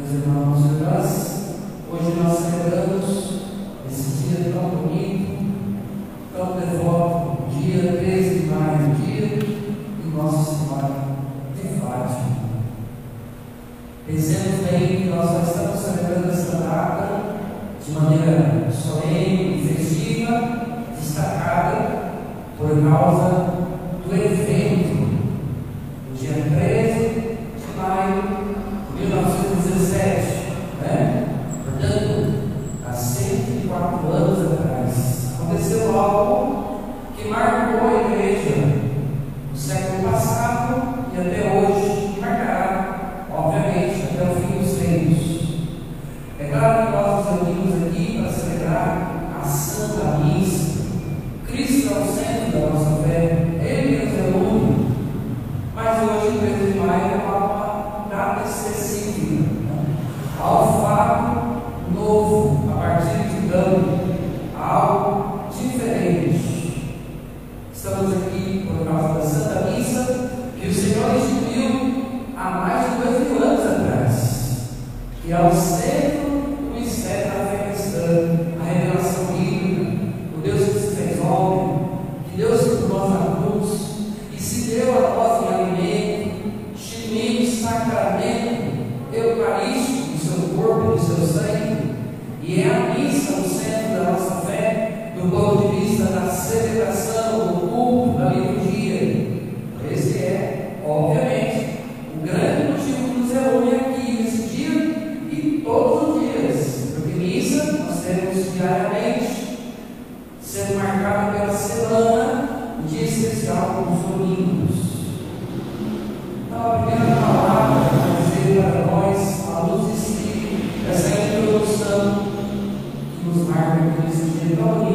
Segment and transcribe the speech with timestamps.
[0.00, 1.54] Meus irmãos e irmãs,
[1.92, 3.42] hoje nós celebramos
[3.86, 5.44] esse dia tão bonito,
[6.34, 10.90] tão devoto, dia 13 de maio, dia de Nossa Senhora
[11.54, 12.36] de Fátima.
[14.06, 17.22] Pensemos bem que nós estamos celebrando esta data
[17.84, 20.64] de maneira solene, festiva,
[20.98, 22.12] destacada,
[22.56, 23.49] por causa
[111.00, 112.48] marcada pela semana
[112.86, 114.76] de especial com os domingos.
[116.46, 122.24] Então, a primeira palavra para dizer para nós, à luz de si, essa introdução
[123.16, 124.89] que nos marca nesse dia tão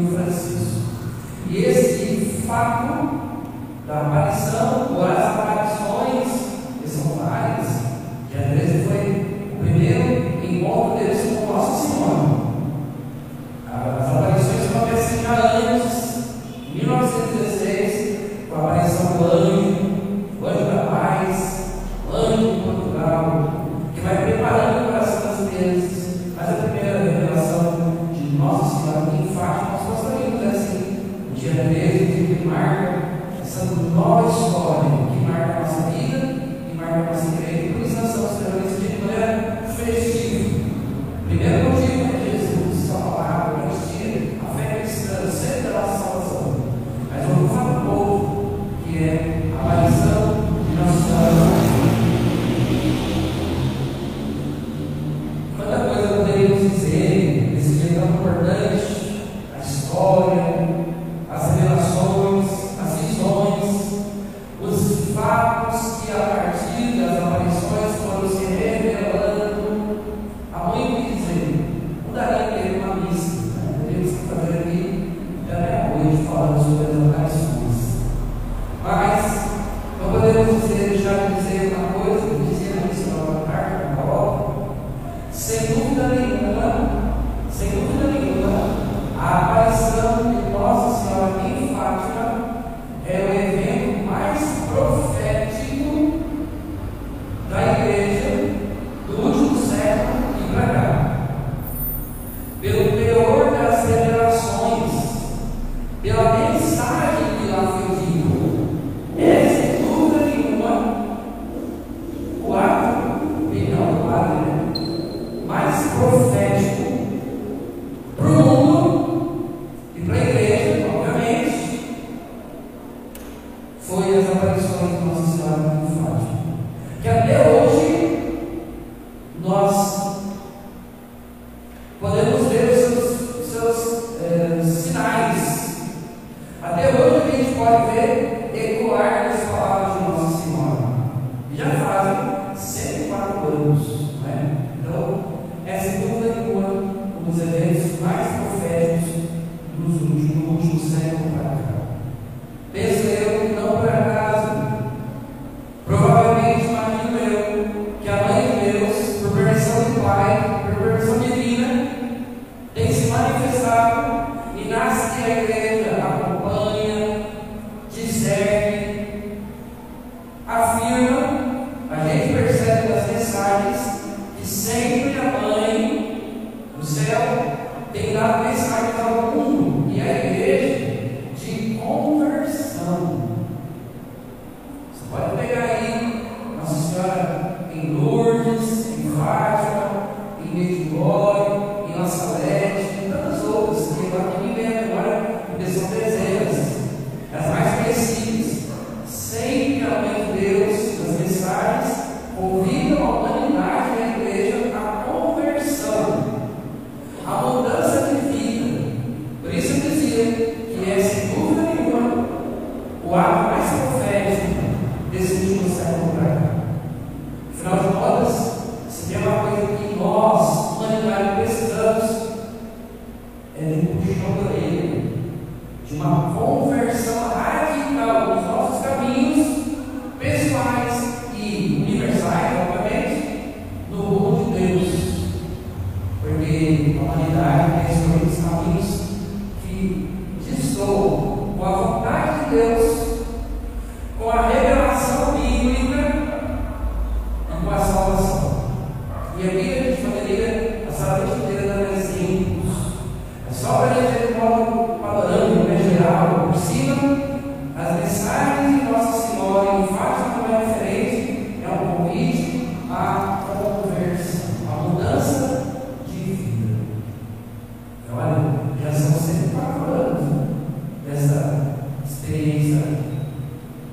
[0.00, 0.79] no Francisco.
[49.60, 50.19] aparição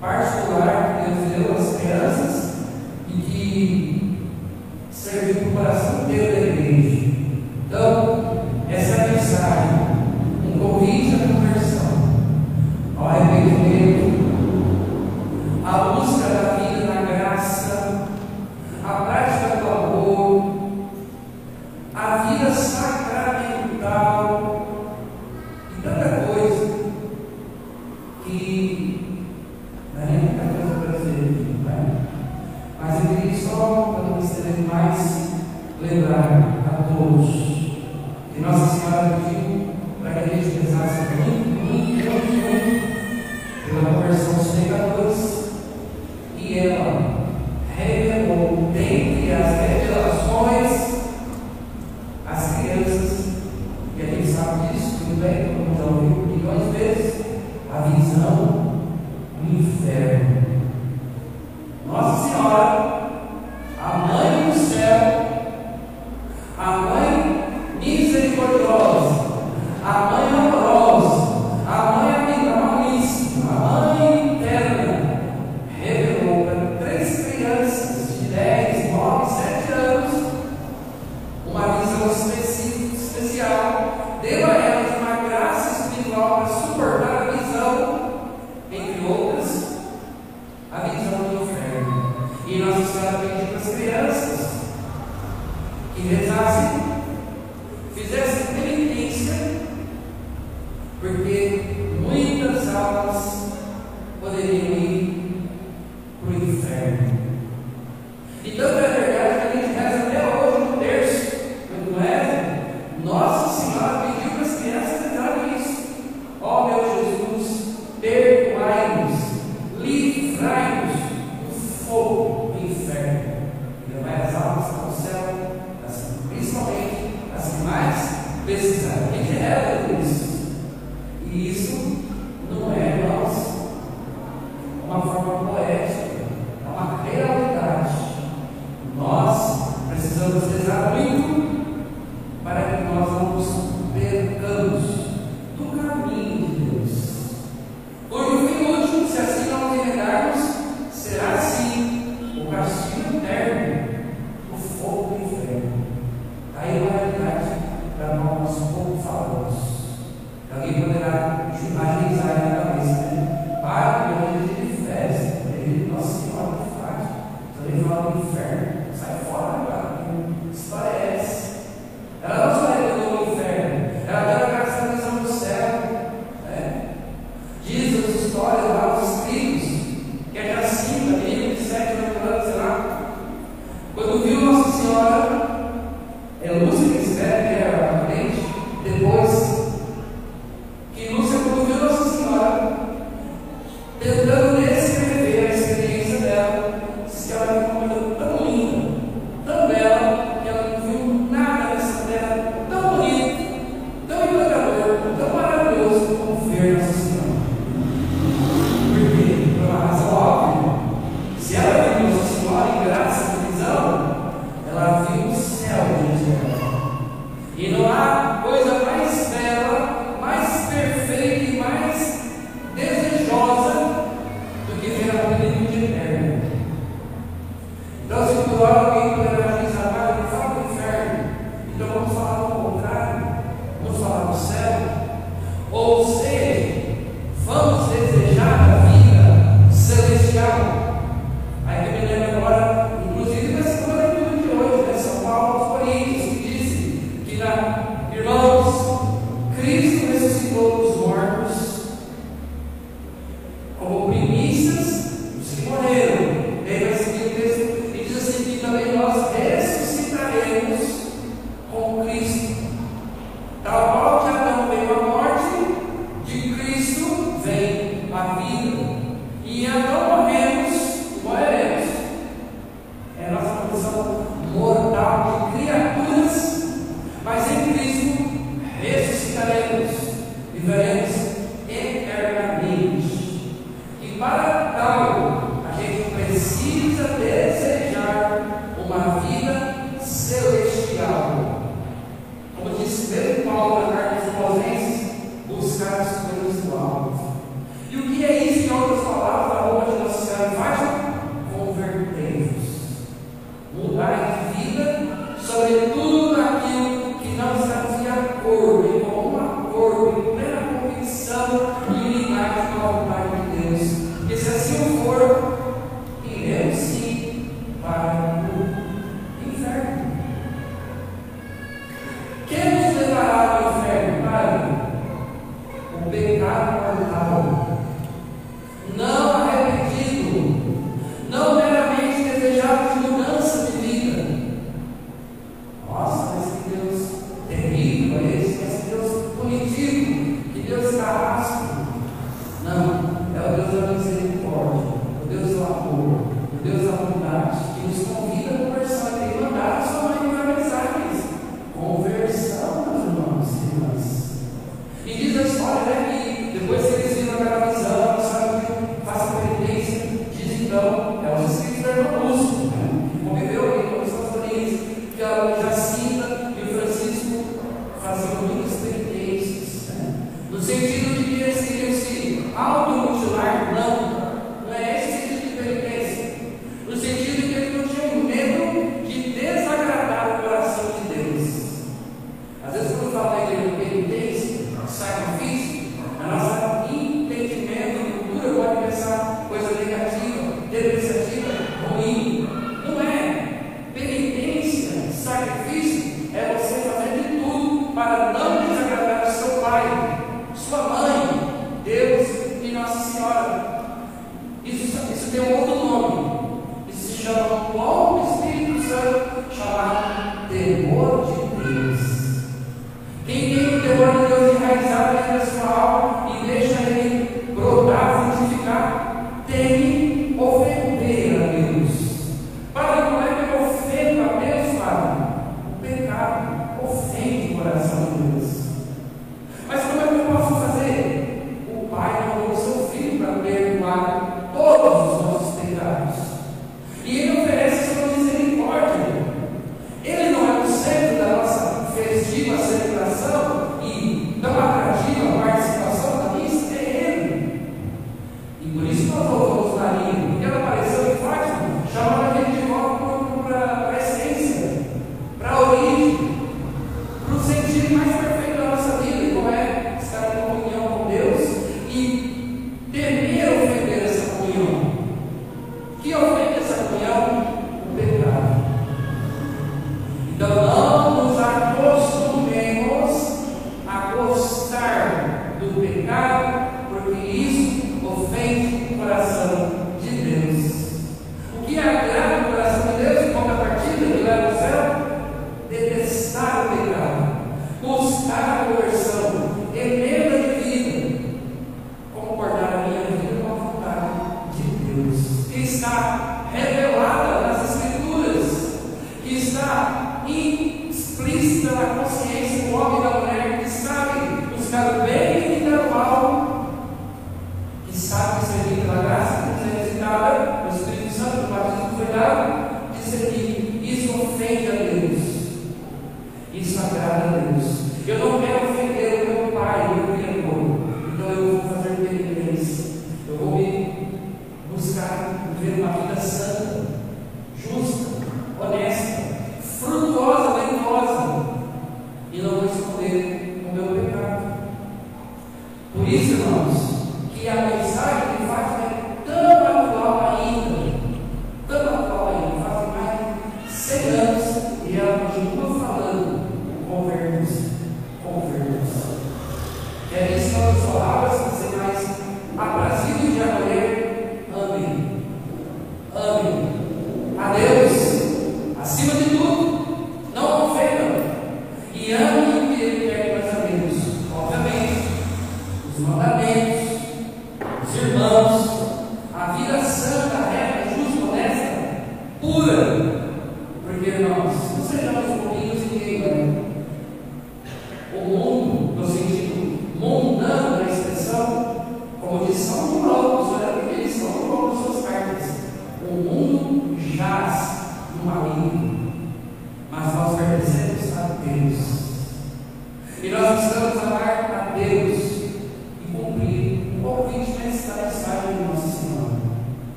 [0.00, 2.54] particular que Deus deu às crianças
[3.08, 4.28] e que
[4.90, 7.06] serviu para o coração inteiro da igreja.
[7.66, 8.19] Então,
[59.60, 60.49] these
[168.00, 168.79] ao inferno.
[279.40, 279.99] estaremos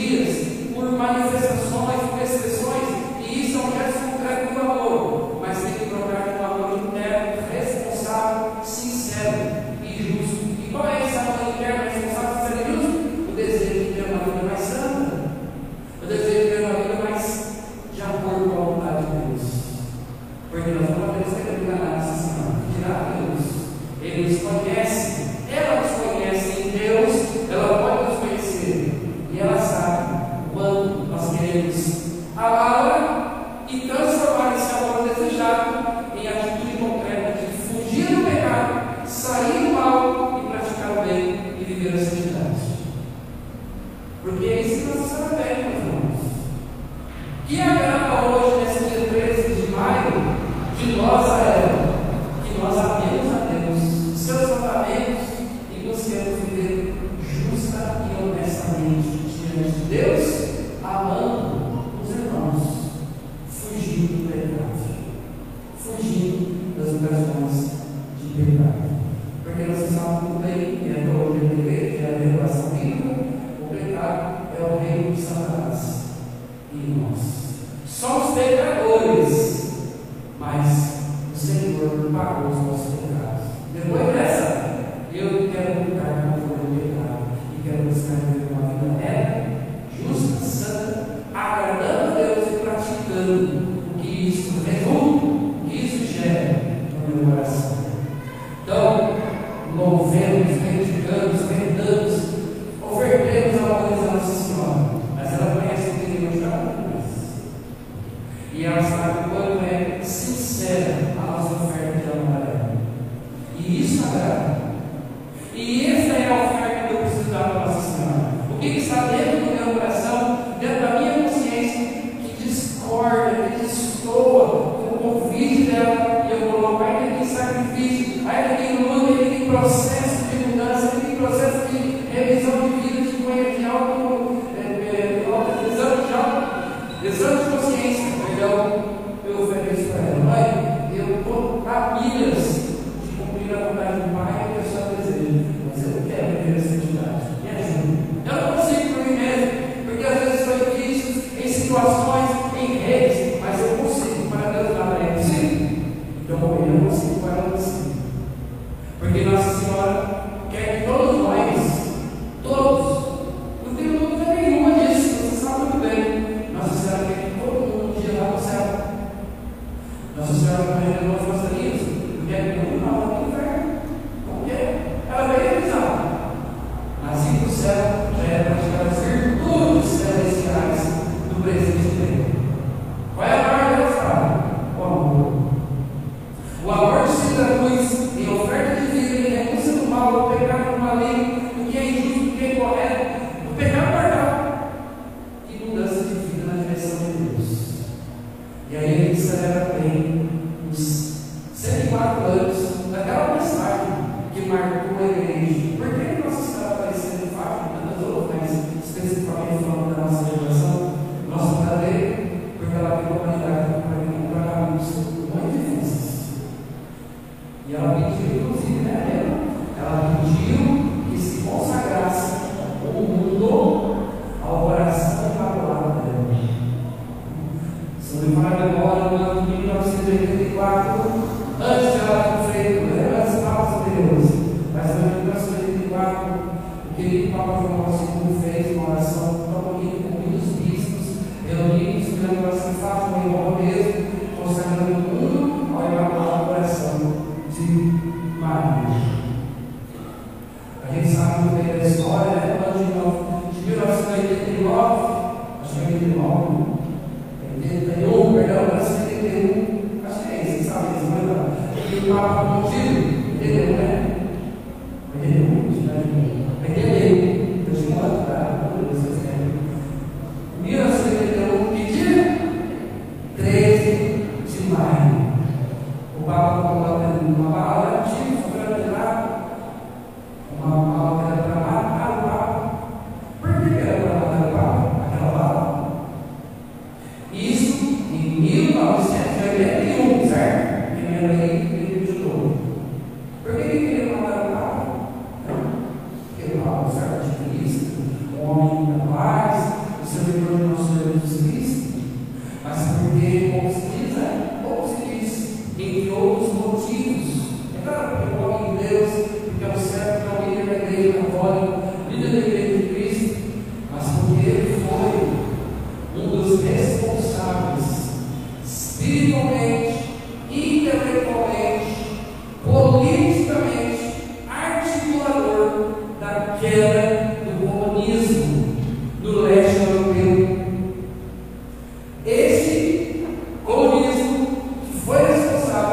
[0.00, 2.88] dias, por manifestações, por expressões,
[3.20, 3.70] e isso é um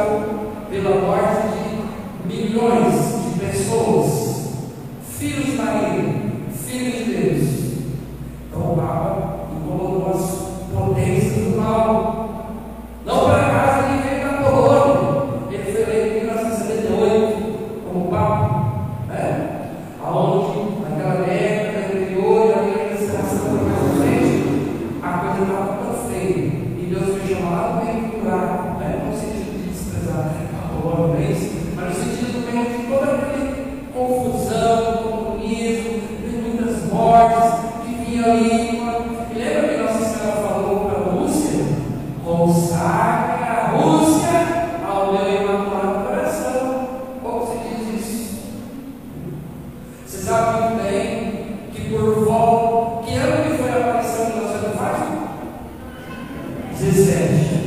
[0.07, 1.47] responsável pela morte
[2.27, 2.93] de milhões
[3.33, 4.47] de pessoas,
[5.17, 6.03] filhos de Maria,
[6.53, 7.36] filhos de Deus.
[56.79, 57.66] 17.